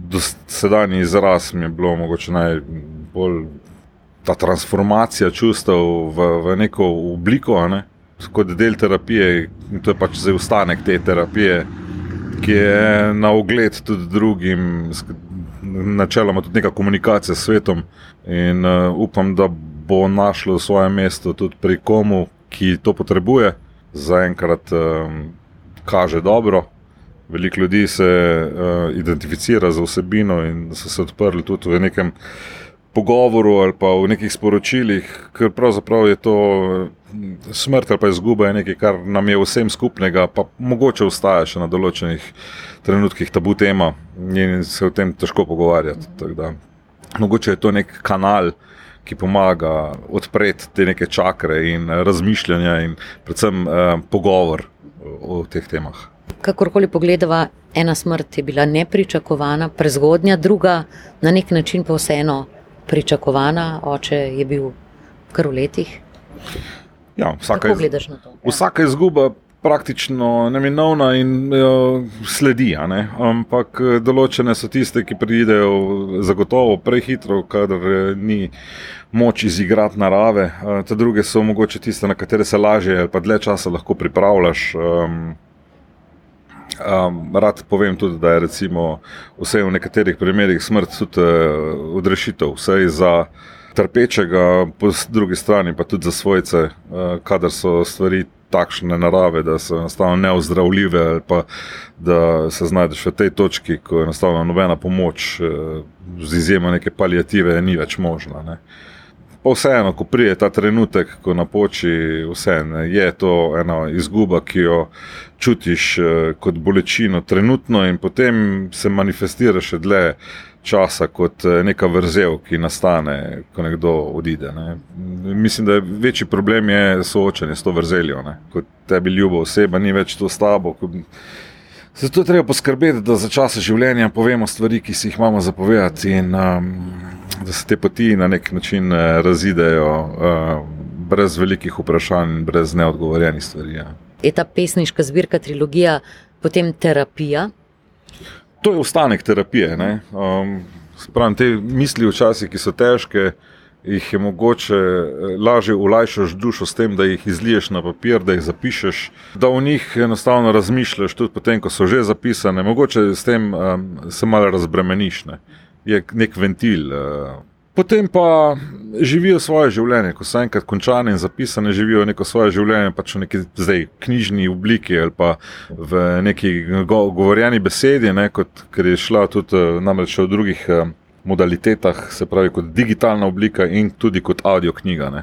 sedajni 0.46 1.00
izraz, 1.00 1.54
mi 1.54 1.62
je 1.62 1.68
bilo 1.68 1.96
mogoče 1.96 2.32
najbolj 2.32 3.44
ta 4.24 4.34
transformacija 4.34 5.30
čustev 5.30 6.10
v, 6.14 6.26
v 6.44 6.56
neko 6.56 6.86
obliko, 7.14 7.68
ne? 7.68 7.82
Kot 8.32 8.54
del 8.56 8.74
terapije. 8.74 9.50
In 9.72 9.80
to 9.80 9.90
je 9.90 9.98
pač 9.98 10.18
zdaj 10.20 10.34
ustanek 10.34 10.84
te 10.84 10.98
terapije, 10.98 11.62
ki 12.44 12.52
je 12.52 13.14
na 13.14 13.30
ogled 13.30 13.80
tudi 13.82 14.06
drugim. 14.10 14.90
Načeloma 15.62 16.42
tudi 16.42 16.58
neka 16.58 16.70
komunikacija 16.74 17.34
s 17.34 17.44
svetom, 17.46 17.84
in 18.26 18.64
uh, 18.64 18.94
upam, 18.98 19.34
da 19.34 19.48
bo 19.86 20.08
našlo 20.08 20.58
svoje 20.58 20.88
mesto 20.88 21.32
tudi 21.32 21.56
pri 21.60 21.78
komu, 21.84 22.26
ki 22.48 22.76
to 22.82 22.92
potrebuje, 22.92 23.54
zaenkrat 23.92 24.72
um, 24.72 25.32
kaže 25.84 26.20
dobro. 26.20 26.64
Veliko 27.28 27.60
ljudi 27.60 27.86
se 27.88 28.04
uh, 28.04 28.96
identificira 28.96 29.70
z 29.72 29.80
vsebino 29.80 30.44
in 30.44 30.74
so 30.74 30.88
se 30.88 31.02
odprli 31.02 31.42
tudi 31.42 31.70
v 31.70 31.80
nekem 31.80 32.12
pogovoru 32.94 33.56
ali 33.64 33.72
pa 33.72 33.94
v 33.96 34.08
nekih 34.12 34.32
sporočilih, 34.32 35.08
ker 35.36 35.50
pravzaprav 35.50 36.08
je 36.08 36.16
to 36.16 36.36
smrt 37.52 37.90
ali 37.90 38.00
pa 38.00 38.08
izguba 38.08 38.46
je 38.46 38.58
nekaj, 38.60 38.74
kar 38.80 38.98
nam 39.04 39.28
je 39.28 39.38
vsem 39.38 39.70
skupnega, 39.70 40.26
pa 40.26 40.44
mogoče 40.58 41.06
ostaja 41.08 41.46
še 41.48 41.62
na 41.62 41.68
določenih 41.72 42.24
trenutkih 42.84 43.30
tabu 43.32 43.54
tema 43.54 43.92
in 44.18 44.64
se 44.64 44.86
o 44.86 44.90
tem 44.90 45.12
težko 45.14 45.46
pogovarjati. 45.48 46.08
Mogoče 47.20 47.56
je 47.56 47.60
to 47.60 47.72
nek 47.72 47.92
kanal, 48.02 48.52
ki 49.04 49.16
pomaga 49.18 49.92
odpreti 50.14 50.68
te 50.74 50.86
neke 50.86 51.08
čakre 51.10 51.58
in 51.72 51.90
razmišljanja, 51.90 52.76
in 52.86 52.94
predvsem 53.26 53.66
eh, 53.66 53.96
pogovor 54.10 54.68
o 55.02 55.42
teh 55.50 55.66
temah. 55.66 56.06
Kakorkoli 56.42 56.86
pogledava, 56.90 57.48
ena 57.74 57.94
smrt 57.94 58.38
je 58.38 58.44
bila 58.46 58.64
nepričakovana, 58.66 59.68
prezgodnja, 59.68 60.36
druga 60.36 60.84
na 61.20 61.30
nek 61.34 61.50
način 61.50 61.84
pa 61.84 61.98
vseeno 61.98 62.44
pričakovana, 62.86 63.80
oče 63.82 64.16
je 64.16 64.44
bil 64.44 64.70
kar 65.32 65.48
v 65.48 65.62
letih. 65.62 66.00
Ja, 67.16 67.34
vsaka, 67.40 67.72
iz, 67.72 68.08
vsaka 68.44 68.82
izguba 68.82 69.30
praktično 69.62 70.50
neminovna 70.50 71.14
in 71.14 71.52
jo 71.52 72.04
sledi. 72.26 72.72
Ampak 72.76 73.80
eh, 73.80 74.00
določene 74.02 74.54
so 74.58 74.68
tiste, 74.72 75.04
ki 75.06 75.16
pridejo 75.20 76.22
zagotovo 76.26 76.76
prehitro, 76.82 77.42
kadar 77.48 77.86
eh, 77.86 78.02
ni 78.16 78.50
moč 79.12 79.44
izigrati 79.46 80.00
narave. 80.02 80.48
Eh, 80.50 80.82
te 80.88 80.98
druge 80.98 81.22
so 81.22 81.44
mogoče 81.46 81.78
tiste, 81.78 82.10
na 82.10 82.18
katere 82.18 82.44
se 82.44 82.58
lažje 82.58 82.98
ali 83.04 83.12
pa 83.12 83.20
dlje 83.20 83.38
časa 83.48 83.70
lahko 83.70 83.94
pripravljaš. 83.94 84.72
Um, 84.74 85.34
um, 86.80 87.36
rad 87.36 87.62
povem 87.68 87.96
tudi, 87.96 88.18
da 88.18 88.36
je 88.36 88.48
vse 89.38 89.62
v 89.62 89.70
nekaterih 89.70 90.16
primerih 90.16 90.62
smrt 90.62 90.98
tudi 90.98 91.20
uh, 91.20 91.96
odrešitev, 91.96 92.54
vse 92.56 92.88
za 92.88 93.24
trpečega, 93.74 94.66
po 94.78 94.92
drugi 95.08 95.36
strani 95.36 95.76
pa 95.76 95.84
tudi 95.84 96.04
za 96.04 96.12
svojce, 96.12 96.68
uh, 96.68 97.18
kadar 97.24 97.50
so 97.50 97.84
stvari 97.84 98.24
takšne 98.52 98.98
narave, 98.98 99.42
da 99.42 99.58
so 99.58 99.78
enostavno 99.78 100.16
neozdravljive, 100.16 101.00
ali 101.06 101.20
pa 101.26 101.42
da 101.98 102.50
se 102.50 102.66
znajdeš 102.66 103.06
v 103.06 103.12
tej 103.16 103.30
točki, 103.30 103.78
ko 103.78 104.02
je 104.02 104.08
enostavno 104.10 104.44
nobena 104.44 104.76
pomoč, 104.76 105.40
eh, 105.40 105.82
z 106.20 106.36
izjemo 106.36 106.70
neke 106.70 106.90
palijative, 106.90 107.62
ni 107.62 107.76
več 107.76 107.98
možna. 107.98 108.42
Ne. 108.42 108.58
Pa 109.42 109.50
vseeno, 109.50 109.92
ko 109.92 110.04
prije 110.04 110.34
ta 110.38 110.50
trenutek, 110.50 111.16
ko 111.22 111.34
napoči, 111.34 111.90
vseeno 112.30 112.84
je 112.86 113.12
to 113.12 113.32
ena 113.58 113.88
izguba, 113.90 114.40
ki 114.40 114.60
jo 114.60 114.86
čutiš 115.38 115.98
eh, 115.98 116.34
kot 116.40 116.54
bolečino 116.54 117.20
trenutno 117.20 117.86
in 117.88 117.98
potem 117.98 118.68
se 118.72 118.88
manifestira 118.88 119.60
še 119.60 119.78
dlje 119.82 120.14
časa 120.62 121.08
kot 121.10 121.44
eh, 121.44 121.62
neka 121.66 121.86
vrzel, 121.90 122.38
ki 122.46 122.58
nastane, 122.62 123.42
ko 123.54 123.66
nekdo 123.66 123.92
odide. 124.14 124.52
Ne. 124.54 124.76
Mislim, 125.34 125.66
da 125.66 125.80
je 125.80 125.86
večji 126.06 126.26
problem 126.26 126.68
je 126.70 127.04
soočanje 127.04 127.56
s 127.56 127.62
to 127.62 127.74
vrzeljo. 127.74 128.22
Ne. 128.22 128.36
Kot 128.52 128.70
tebi 128.86 129.10
ljubo 129.10 129.42
oseba, 129.42 129.78
ni 129.78 129.92
več 129.92 130.14
to 130.16 130.28
s 130.28 130.38
tabo. 130.38 130.76
Zato 131.96 132.20
je 132.20 132.26
treba 132.26 132.46
poskrbeti, 132.46 133.00
da 133.04 133.16
za 133.20 133.28
čas 133.28 133.58
življenja 133.60 134.08
povemo 134.08 134.46
stvari, 134.46 134.80
ki 134.80 134.94
si 134.94 135.08
jih 135.08 135.18
imamo 135.18 135.40
zapovedati, 135.40 136.10
in 136.10 136.34
um, 136.34 136.70
da 137.44 137.52
se 137.52 137.66
te 137.68 137.76
poti 137.76 138.14
na 138.16 138.28
nek 138.32 138.52
način 138.52 138.92
uh, 138.92 139.20
razidejo, 139.24 139.90
uh, 139.92 140.52
brez 141.10 141.36
velikih 141.38 141.78
vprašanj, 141.78 142.42
brez 142.48 142.74
neodgovorjenih 142.74 143.44
stvari. 143.44 143.74
Ja. 143.74 143.90
Je 144.22 144.32
ta 144.32 144.44
pesniška 144.44 145.02
zbirka, 145.02 145.38
trilogija, 145.38 146.00
potem 146.40 146.72
terapija? 146.72 147.50
to 148.62 148.72
je 148.72 148.78
ostanek 148.78 149.22
terapije. 149.22 150.00
Um, 150.12 150.64
pravim, 151.12 151.34
te 151.34 151.44
misli 151.62 152.06
včasih, 152.06 152.50
ki 152.50 152.58
so 152.58 152.72
težke, 152.72 153.32
jih 153.84 154.12
je 154.12 154.18
mogoče 154.18 154.74
eh, 154.74 155.36
lažje 155.38 155.74
ulajšati 155.74 156.36
dušo 156.36 156.66
s 156.66 156.74
tem, 156.74 156.96
da 156.96 157.04
jih 157.04 157.26
izliješ 157.26 157.70
na 157.70 157.82
papir, 157.82 158.22
da 158.22 158.32
jih 158.32 158.42
zapišeš, 158.42 159.10
da 159.34 159.48
o 159.48 159.60
njih 159.60 159.92
enostavno 159.96 160.52
razmišljaš 160.52 161.14
tudi 161.14 161.32
potem, 161.34 161.60
ko 161.60 161.70
so 161.70 161.86
že 161.86 162.02
zapisane. 162.02 162.62
Mogoče 162.62 163.14
s 163.14 163.24
tem 163.24 163.54
um, 163.54 163.88
se 164.10 164.26
malo 164.26 164.50
razbremeniš. 164.50 165.24
Ne? 165.24 165.40
Je 165.84 166.04
nek 166.12 166.36
ventil. 166.36 166.92
Uh, 166.92 167.42
Potem 167.74 168.08
pa 168.08 168.56
živijo 169.00 169.38
svoje 169.40 169.70
življenje, 169.72 170.12
ko 170.12 170.26
so 170.28 170.42
enkrat 170.44 170.66
končane 170.68 171.14
in 171.14 171.20
zapisane, 171.20 171.72
živijo 171.72 172.04
neko 172.04 172.24
svoje 172.28 172.52
življenje, 172.58 172.90
pač 172.92 173.14
v 173.14 173.22
neki 173.22 173.40
zdaj 173.56 173.86
knjižni 174.04 174.48
obliki 174.52 174.98
ali 175.00 175.14
pa 175.16 175.38
v 175.70 176.02
neki 176.26 176.50
govorjeni 176.90 177.62
besedi, 177.64 178.12
ne, 178.12 178.26
kot 178.28 178.66
je 178.76 178.96
šla 179.00 179.24
tudi 179.32 179.56
eh, 179.56 179.80
namreč 179.80 180.18
v 180.20 180.26
drugih 180.28 180.66
eh, 180.68 180.92
modalitetah, 181.24 182.06
se 182.12 182.26
pravi 182.26 182.50
kot 182.50 182.72
digitalna 182.74 183.26
oblika 183.26 183.66
in 183.66 183.90
tudi 183.90 184.20
kot 184.20 184.40
audio 184.44 184.72
knjiga. 184.72 185.10
Ne. 185.10 185.22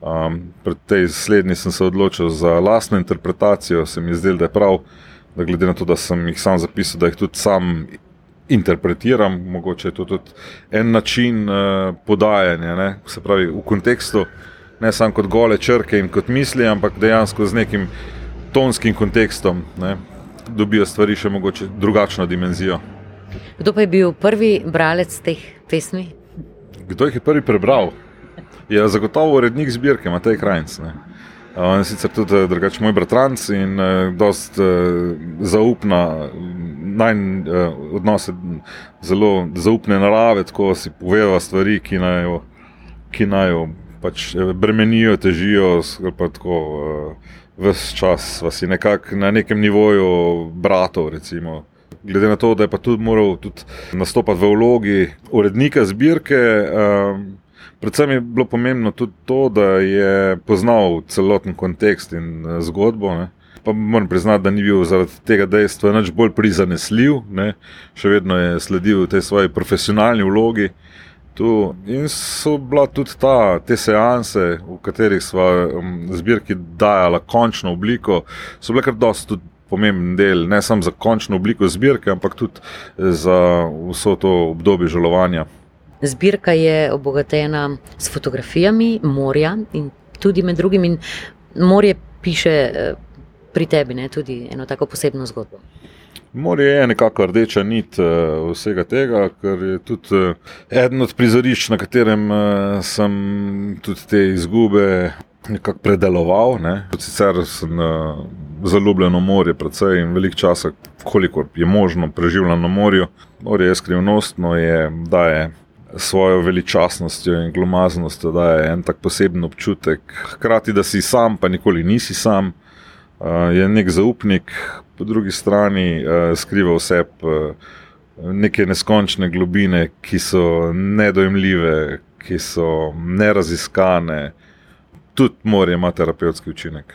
Um, 0.00 0.40
pred 0.64 0.76
tej 0.86 1.08
slednji 1.08 1.54
sem 1.54 1.72
se 1.72 1.84
odločil 1.84 2.28
za 2.28 2.60
lastno 2.60 2.98
interpretacijo, 2.98 3.86
se 3.86 4.00
mi 4.00 4.14
zdelo, 4.14 4.38
da 4.38 4.44
je 4.44 4.52
prav, 4.52 4.78
da 5.36 5.44
glede 5.44 5.66
na 5.66 5.74
to, 5.74 5.84
da 5.84 5.96
sem 5.96 6.28
jih 6.28 6.40
sam 6.40 6.58
zapisal, 6.58 7.00
da 7.00 7.06
jih 7.06 7.16
tudi 7.16 7.38
sam 7.38 7.86
interpretiram, 8.48 9.36
mogoče 9.50 9.88
je 9.88 9.94
to 9.94 10.04
tudi 10.04 10.32
en 10.70 10.90
način 10.90 11.48
uh, 11.48 11.94
podajanja, 12.06 12.76
ne? 12.76 12.94
se 13.06 13.20
pravi 13.20 13.46
v 13.46 13.62
kontekstu, 13.64 14.24
ne 14.80 14.92
samo 14.92 15.14
kot 15.14 15.26
gole 15.26 15.58
črke 15.58 15.98
in 15.98 16.08
kot 16.08 16.28
misli, 16.28 16.66
ampak 16.66 16.98
dejansko 16.98 17.46
z 17.46 17.54
nekim 17.54 17.86
tonskim 18.52 18.94
kontekstom, 18.94 19.62
ne? 19.78 19.96
dobijo 20.48 20.86
stvari 20.86 21.16
še 21.16 21.30
mogoče 21.30 21.68
drugačno 21.78 22.26
dimenzijo. 22.26 22.80
Kdo 23.58 23.72
pa 23.72 23.80
je 23.80 23.86
bil 23.86 24.12
prvi 24.12 24.62
bralec 24.66 25.20
teh 25.24 25.38
pesmi? 25.70 26.08
Kdo 26.88 27.06
jih 27.06 27.14
je 27.14 27.20
prvi 27.20 27.42
prebral? 27.42 27.92
Je 28.68 28.88
zagotovo 28.88 29.36
urednik 29.36 29.70
zbirke, 29.70 30.10
Matej 30.10 30.38
Krajnc. 30.38 30.78
On 31.56 31.78
je 31.78 31.84
sicer 31.84 32.10
tudi 32.14 32.36
eh, 32.36 32.46
drugačen 32.46 32.84
moj 32.86 32.92
bratranc 32.92 33.48
in 33.48 33.80
uh, 33.80 34.14
dost 34.14 34.58
uh, 34.58 34.66
zaupna, 35.40 36.30
naj 36.80 37.14
odnose 37.92 38.32
zelo 39.02 39.48
zaupne 39.54 39.98
narave, 39.98 40.44
tako 40.44 40.74
si 40.74 40.90
poveva 40.90 41.40
stvari, 41.40 41.80
ki 41.82 41.98
naj 41.98 42.22
jo, 42.22 42.40
ki 43.10 43.26
naj 43.26 43.50
jo 43.50 43.66
pač 44.00 44.30
bremenijo, 44.54 45.16
težijo, 45.16 45.80
pa 46.16 46.28
tako 46.28 46.60
vse 47.58 47.96
čas 47.96 48.42
vas 48.42 48.62
je 48.62 48.68
nekako 48.68 49.16
na 49.16 49.30
nekem 49.30 49.60
nivoju 49.60 50.50
bratov, 50.54 51.08
recimo. 51.08 51.64
Glede 52.02 52.28
na 52.28 52.36
to, 52.36 52.54
da 52.54 52.64
je 52.64 52.72
pa 52.72 52.78
tudi 52.78 53.02
moral 53.02 53.36
tudi 53.36 53.66
nastopati 53.92 54.40
v 54.40 54.50
vlogi 54.54 55.08
urednika 55.30 55.84
zbirke. 55.84 56.36
Uh, 56.36 57.20
Predvsem 57.80 58.10
je 58.10 58.20
bilo 58.20 58.44
pomembno 58.44 58.90
tudi 58.92 59.12
to, 59.24 59.48
da 59.48 59.80
je 59.80 60.36
poznal 60.36 61.00
celoten 61.08 61.54
kontekst 61.54 62.12
in 62.12 62.44
eh, 62.46 62.60
zgodbo. 62.60 63.14
Ne. 63.14 63.30
Pa 63.64 63.72
moram 63.72 64.08
priznati, 64.08 64.44
da 64.44 64.50
ni 64.50 64.62
bil 64.62 64.84
zaradi 64.84 65.16
tega 65.24 65.46
dejstva 65.46 65.92
nič 65.96 66.10
bolj 66.12 66.34
prizanesljiv, 66.36 67.22
ne. 67.32 67.54
še 67.96 68.12
vedno 68.12 68.36
je 68.36 68.60
sledil 68.60 69.06
tej 69.08 69.24
svoji 69.24 69.48
profesionalni 69.48 70.28
vlogi 70.28 70.68
Tu. 71.34 71.74
In 71.86 72.08
so 72.08 72.58
bila 72.58 72.86
tudi 72.86 73.14
ta, 73.16 73.60
te 73.64 73.76
seanse, 73.76 74.58
v 74.60 74.76
katerih 74.82 75.22
smo 75.24 75.46
um, 75.78 75.92
zbirki 76.12 76.56
dajali 76.76 77.20
končno 77.26 77.72
obliko, 77.72 78.24
so 78.60 78.74
bile 78.74 78.82
kar 78.84 78.98
dosti 78.98 79.28
tudi 79.28 79.46
pomemben 79.70 80.16
del, 80.16 80.48
ne 80.48 80.62
samo 80.62 80.82
za 80.82 80.90
končno 80.90 81.36
obliko 81.36 81.68
zbirke, 81.68 82.10
ampak 82.10 82.34
tudi 82.34 82.60
za 82.98 83.66
vso 83.90 84.16
to 84.16 84.32
obdobje 84.50 84.88
žalovanja. 84.88 85.46
Zbirka 86.02 86.52
je 86.52 86.92
obogatena 86.92 87.76
s 87.98 88.10
fotografijami 88.12 89.00
morja 89.02 89.56
in 89.72 89.90
tudi 90.18 90.42
med 90.42 90.56
drugim, 90.56 90.84
in 90.84 90.98
morje 91.54 91.94
piše 92.22 92.50
eh, 92.50 92.94
pri 93.52 93.66
tebi, 93.66 93.94
ne, 93.94 94.08
tudi 94.08 94.48
eno 94.52 94.66
tako 94.66 94.86
posebno 94.86 95.26
zgodbo. 95.26 95.58
Morje 96.32 96.70
je 96.70 96.86
nekako 96.86 97.26
rdeča 97.26 97.62
nit 97.62 97.98
uh, 97.98 98.06
vsega 98.52 98.84
tega, 98.84 99.28
ker 99.42 99.62
je 99.62 99.78
tudi 99.78 100.20
eden 100.70 101.02
od 101.02 101.14
prizorišč, 101.14 101.68
na 101.72 101.78
katerem 101.78 102.28
sem 102.86 103.16
tudi 103.82 104.06
te 104.10 104.20
izgube 104.28 105.10
nekako 105.48 105.78
predeloval. 105.82 106.58
Ne. 106.62 106.74
Sicer 106.98 107.42
sem 107.46 107.74
zaljubljen 108.64 109.14
v 109.16 109.20
morje, 109.20 109.54
predvsej 109.54 110.00
in 110.02 110.14
veliko 110.14 110.36
časa, 110.36 110.70
koliko 111.04 111.44
je 111.54 111.66
možno, 111.66 112.10
preživljam 112.10 112.62
na 112.62 112.68
morju. 112.68 113.06
Morje 113.42 113.68
je 113.68 113.74
skrivnostno, 113.74 114.56
je, 114.56 114.90
da 115.08 115.24
je 115.24 115.50
svojo 115.96 116.40
veličastnostjo 116.40 117.42
in 117.44 117.52
glomaznostjo, 117.52 118.32
da 118.32 118.52
je 118.52 118.72
en 118.72 118.82
tak 118.82 118.96
poseben 118.96 119.44
občutek. 119.44 120.00
Hkrati, 120.32 120.72
da 120.72 120.82
si 120.82 121.02
sam, 121.02 121.36
pa 121.36 121.48
nikoli 121.48 121.84
nisi 121.84 122.14
sam, 122.14 122.52
uh, 123.18 123.26
je 123.52 123.68
nek 123.68 123.90
zaupnik, 123.90 124.52
po 124.98 125.04
drugi 125.04 125.30
strani 125.30 126.04
uh, 126.04 126.38
skriva 126.38 126.74
vse. 126.76 127.04
Uh, 127.22 127.54
Neke 128.20 128.66
neskončne 128.66 129.30
globine, 129.32 129.86
ki 130.04 130.18
so 130.20 130.72
nedojemljive, 130.76 132.00
ki 132.20 132.36
so 132.38 132.92
neraziskane, 132.92 134.32
tudi 135.14 135.34
morje 135.42 135.74
ima 135.74 135.90
terapevtski 135.90 136.50
učinek. 136.50 136.92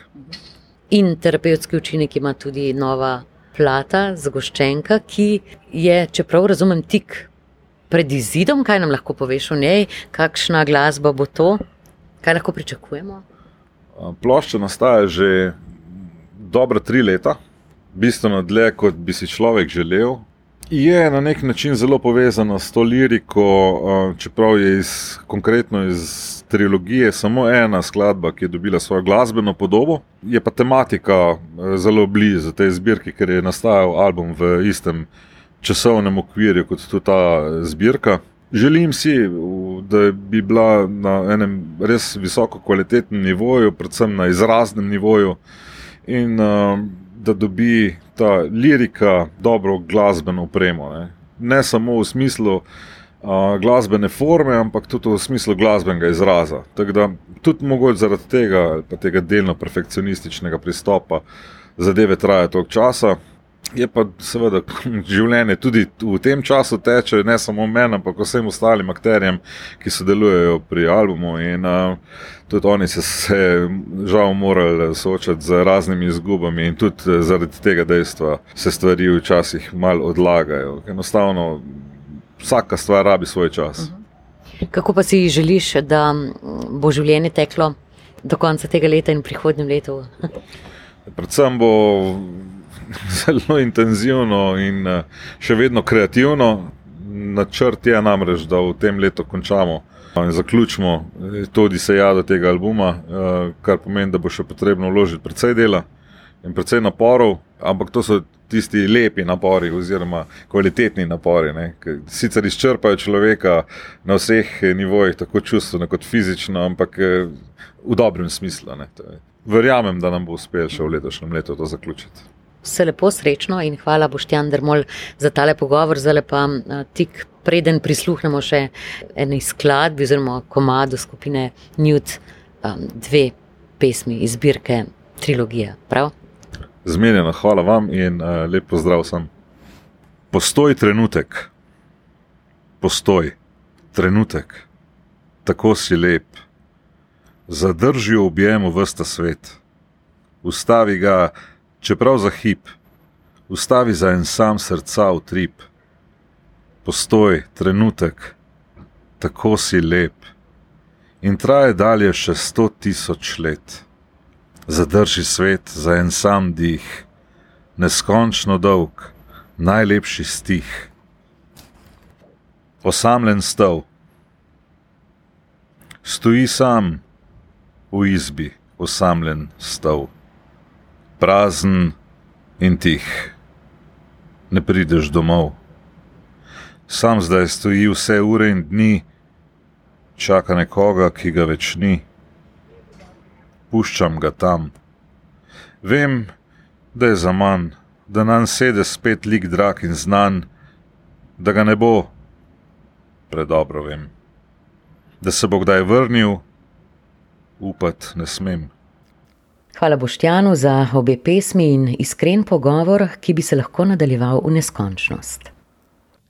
In 0.90 1.16
terapevtski 1.16 1.76
učinek 1.76 2.16
ima 2.16 2.32
tudi 2.32 2.72
nova 2.72 3.22
plata, 3.56 4.12
zagoščenka, 4.16 5.00
ki 5.08 5.40
je, 5.72 5.96
čeprav 6.12 6.46
razumem, 6.46 6.82
tik 6.82 7.24
pred 7.88 8.12
izidom. 8.12 8.62
Kaj 8.64 8.80
nam 8.84 8.92
lahko 8.94 9.16
poveš 9.18 9.50
o 9.50 9.58
njej, 9.58 9.86
kakšna 10.14 10.64
glasba 10.68 11.12
bo 11.12 11.26
to, 11.26 11.56
kaj 12.22 12.38
lahko 12.38 12.52
pričakujemo? 12.52 13.22
Plošča 14.22 14.60
nastaja 14.62 15.06
že 15.06 15.52
dobra 16.36 16.80
tri 16.80 17.02
leta, 17.02 17.34
bistveno 17.94 18.42
dlje, 18.42 18.70
kot 18.76 18.94
bi 18.94 19.12
si 19.12 19.26
človek 19.26 19.68
želel. 19.72 20.18
Je 20.70 21.10
na 21.10 21.20
nek 21.20 21.42
način 21.42 21.74
zelo 21.74 21.98
povezana 21.98 22.58
s 22.58 22.72
to 22.72 22.82
liriko, 22.82 24.14
čeprav 24.18 24.58
je 24.58 24.78
iz, 24.78 25.18
konkretno 25.26 25.84
iz 25.86 26.35
trilogije 26.48 27.12
samo 27.12 27.48
ena 27.50 27.82
skladba, 27.82 28.32
ki 28.32 28.44
je 28.44 28.48
dobila 28.48 28.80
svojo 28.80 29.02
glasbeno 29.02 29.54
podobo. 29.54 30.00
Je 30.22 30.40
pa 30.40 30.50
tematika 30.50 31.36
zelo 31.76 32.06
blizu 32.06 32.52
tej 32.52 32.70
zbirki, 32.70 33.12
ker 33.12 33.30
je 33.30 33.42
nastajal 33.42 33.96
album 34.00 34.34
v 34.38 34.68
istem 34.68 35.06
časovnem 35.60 36.18
okvirju 36.18 36.66
kot 36.66 36.86
tudi 36.90 37.04
ta 37.04 37.18
zbirka. 37.62 38.18
Želim 38.52 38.92
si, 38.92 39.14
da 39.88 40.12
bi 40.12 40.42
bila 40.42 40.86
na 40.86 41.32
enem 41.32 41.76
res 41.80 42.16
visoko 42.16 42.58
kvalitetnem 42.58 43.22
nivoju, 43.22 43.72
predvsem 43.72 44.16
na 44.16 44.26
izraznem 44.26 44.88
nivoju, 44.88 45.34
in 46.06 46.36
da 47.16 47.34
dobi 47.34 47.96
ta 48.14 48.46
lirika 48.50 49.26
dobro 49.40 49.78
glasbeno 49.78 50.42
opremo. 50.42 50.92
Ne, 50.92 51.08
ne 51.38 51.62
samo 51.62 51.98
v 51.98 52.04
smislu 52.04 52.60
uh, 53.22 53.58
glasbene 53.60 54.08
forme, 54.08 54.56
ampak 54.56 54.86
tudi 54.86 55.08
v 55.08 55.18
smislu 55.18 55.56
glasbenega 55.56 56.08
izraza. 56.08 56.62
Tako 56.74 56.92
da 56.92 57.08
tudi 57.42 57.66
mogoče 57.66 57.98
zaradi 57.98 58.28
tega, 58.28 58.82
pa 58.90 58.96
tega 58.96 59.20
delno 59.20 59.54
perfekcionističnega 59.54 60.58
pristopa, 60.58 61.20
zadeve 61.76 62.16
trajajo 62.16 62.48
toliko 62.48 62.70
časa. 62.70 63.16
Je 63.74 63.88
pa 63.90 64.04
seveda 64.22 64.60
življenje 65.14 65.56
tudi 65.58 65.82
v 66.00 66.18
tem 66.22 66.42
času 66.42 66.78
teče, 66.78 67.24
ne 67.26 67.34
samo 67.38 67.66
meni, 67.66 67.98
ampak 67.98 68.18
vsem 68.22 68.46
ostalim 68.46 68.90
akterjem, 68.92 69.40
ki 69.82 69.90
sodelujejo 69.90 70.60
pri 70.70 70.86
albumu. 70.86 71.34
In 71.42 71.66
uh, 71.66 72.20
tudi 72.48 72.70
oni 72.70 72.86
so 72.88 73.02
se 73.02 73.40
žal 74.06 74.34
morali 74.38 74.94
soočati 74.94 75.42
z 75.42 75.64
raznimi 75.66 76.06
izgubami, 76.06 76.68
in 76.70 76.78
tudi 76.78 77.18
zaradi 77.26 77.58
tega 77.62 77.84
dejstva 77.84 78.38
se 78.54 78.70
stvari 78.70 79.10
včasih 79.18 79.74
malo 79.74 80.06
odlagajo. 80.14 80.82
Enostavno 80.86 81.60
vsaka 82.40 82.76
stvar 82.76 83.04
rabi 83.04 83.26
svoj 83.26 83.50
čas. 83.50 83.90
Mhm. 83.90 84.02
Kako 84.70 84.92
pa 84.92 85.02
si 85.02 85.28
želiš, 85.28 85.72
da 85.74 86.14
bo 86.70 86.90
življenje 86.90 87.30
teklo 87.30 87.74
do 88.22 88.36
konca 88.36 88.68
tega 88.68 88.88
leta 88.88 89.12
in 89.12 89.22
prihodnjem 89.22 89.68
letu? 89.68 90.04
Predvsem 91.16 91.58
bo 91.58 91.70
zelo 93.10 93.58
intenzivno 93.60 94.56
in 94.58 94.86
eh, 94.86 95.02
še 95.38 95.54
vedno 95.54 95.82
kreativno. 95.82 96.70
Načrt 97.36 97.86
je 97.86 98.00
namreč, 98.02 98.46
da 98.50 98.60
v 98.60 98.74
tem 98.80 98.98
letu 98.98 99.24
končamo 99.24 99.82
in 100.16 100.32
zaključimo 100.32 100.94
eh, 100.94 101.44
to 101.52 101.68
odisejo 101.68 102.14
do 102.14 102.22
tega 102.22 102.48
albuma, 102.50 102.94
eh, 102.96 103.52
kar 103.62 103.78
pomeni, 103.84 104.12
da 104.12 104.18
bo 104.18 104.32
še 104.32 104.44
potrebno 104.48 104.90
vložiti 104.90 105.22
precej 105.22 105.54
dela 105.54 105.84
in 106.46 106.54
precej 106.54 106.80
naporov, 106.80 107.38
ampak 107.60 107.90
to 107.90 108.02
so 108.02 108.20
tisti 108.48 108.86
lepi 108.86 109.24
napori, 109.26 109.72
oziroma 109.74 110.24
kvalitetni 110.48 111.06
napori, 111.06 111.52
ki 111.82 111.98
sicer 112.06 112.46
izčrpajo 112.46 112.96
človeka 113.02 113.64
na 114.04 114.20
vseh 114.20 114.62
nivojih, 114.78 115.16
tako 115.18 115.40
čustveno 115.40 115.90
kot 115.90 116.06
fizično, 116.06 116.62
ampak 116.62 116.98
v 117.82 117.98
dobrem 117.98 118.30
smislu. 118.30 118.78
Verjamem, 119.46 120.00
da 120.00 120.10
nam 120.10 120.26
bo 120.26 120.38
uspelo 120.38 120.70
še 120.70 120.82
v 120.82 120.96
letošnjem 120.96 121.34
letu 121.34 121.58
to 121.58 121.66
zaključiti 121.66 122.36
vse 122.66 122.84
lepo, 122.84 123.10
srečno 123.10 123.60
in 123.62 123.76
hvala 123.78 124.08
Boštjan 124.08 124.50
Dermol 124.50 124.84
za 125.18 125.30
tale 125.30 125.54
pogovor. 125.54 125.98
Zdaj 125.98 126.22
pa 126.26 126.46
tik 126.94 127.26
preden 127.46 127.80
prisluhnemo 127.80 128.42
še 128.42 128.68
eni 129.14 129.40
skladbi 129.40 130.06
oziroma 130.06 130.40
komadu 130.50 130.98
skupine 130.98 131.50
Newt, 131.78 132.18
dve 133.06 133.30
pesmi 133.78 134.18
iz 134.26 134.34
zbirke 134.34 134.84
trilogije. 135.22 135.76
Prav? 135.88 136.10
Zmenjeno, 136.88 137.32
hvala 137.32 137.62
vam 137.62 137.88
in 137.90 138.22
uh, 138.22 138.28
lep 138.50 138.68
pozdrav 138.70 139.02
sem. 139.04 139.24
Postoj 140.30 140.74
trenutek, 140.74 141.50
postoj 142.80 143.32
trenutek, 143.92 144.54
tako 145.44 145.74
si 145.74 145.96
lep, 145.96 146.24
zadrži 147.48 148.14
v 148.14 148.22
objemu 148.22 148.70
vsta 148.70 149.04
svet, 149.04 149.56
ustavi 150.42 150.98
ga 150.98 151.32
čeprav 151.80 152.18
za 152.18 152.30
hip, 152.30 152.68
ustavi 153.48 153.94
za 153.94 154.12
en 154.14 154.24
sam 154.24 154.58
srca 154.58 155.10
v 155.10 155.20
trip, 155.26 155.66
postoj, 156.84 157.42
trenutek, 157.54 158.34
tako 159.18 159.56
si 159.56 159.80
lep. 159.80 160.14
In 161.22 161.34
traje 161.36 161.74
dalje 161.74 162.12
še 162.14 162.34
sto 162.38 162.68
tisoč 162.68 163.38
let. 163.42 163.85
Zadrži 164.68 165.24
svet 165.24 165.70
za 165.74 165.94
en 165.94 166.10
sam 166.10 166.54
dih, 166.54 167.04
neskončno 167.76 168.58
dolg, 168.58 168.90
najlepši 169.56 170.24
stih. 170.24 170.90
Osamljen 172.82 173.42
stol, 173.42 173.82
stoji 176.02 176.46
sam 176.46 177.02
v 177.92 178.06
izbi, 178.10 178.54
osamljen 178.78 179.48
stol 179.58 180.06
prazen 181.18 181.92
in 182.60 182.76
tih, 182.76 183.34
ne 184.50 184.60
prideš 184.60 185.10
domov. 185.14 185.52
Sam 186.88 187.20
zdaj 187.20 187.48
stoji 187.48 187.88
vse 187.88 188.20
ure 188.20 188.50
in 188.50 188.66
dni, 188.68 189.04
čaka 190.16 190.54
nekoga, 190.54 191.10
ki 191.10 191.30
ga 191.30 191.46
več 191.46 191.76
ni. 191.76 192.00
Puščam 193.76 194.14
ga 194.16 194.30
tam. 194.32 194.70
Vem, 195.82 196.30
da 196.94 197.10
je 197.10 197.16
za 197.20 197.32
manj, 197.32 197.74
da 198.08 198.22
nam 198.24 198.46
sedi 198.48 198.84
spet 198.88 199.26
lik 199.28 199.50
drag 199.52 199.82
in 199.84 199.92
znan, 199.92 200.38
da 201.36 201.52
ga 201.52 201.64
ne 201.64 201.74
bo. 201.76 202.06
Predobro 203.28 203.82
vem, 203.84 204.06
da 205.20 205.30
se 205.30 205.44
bo 205.46 205.60
kdaj 205.60 205.84
vrnil, 205.90 206.38
upati 207.60 208.16
ne 208.16 208.26
smem. 208.26 208.62
Hvala 209.76 210.00
Boštjanu 210.00 210.54
za 210.56 210.86
obe 210.96 211.18
pesmi 211.20 211.68
in 211.74 211.90
iskren 211.98 212.48
pogovor, 212.48 213.04
ki 213.20 213.36
bi 213.36 213.44
se 213.44 213.60
lahko 213.60 213.84
nadaljeval 213.92 214.40
v 214.46 214.56
neskončnost. 214.56 215.55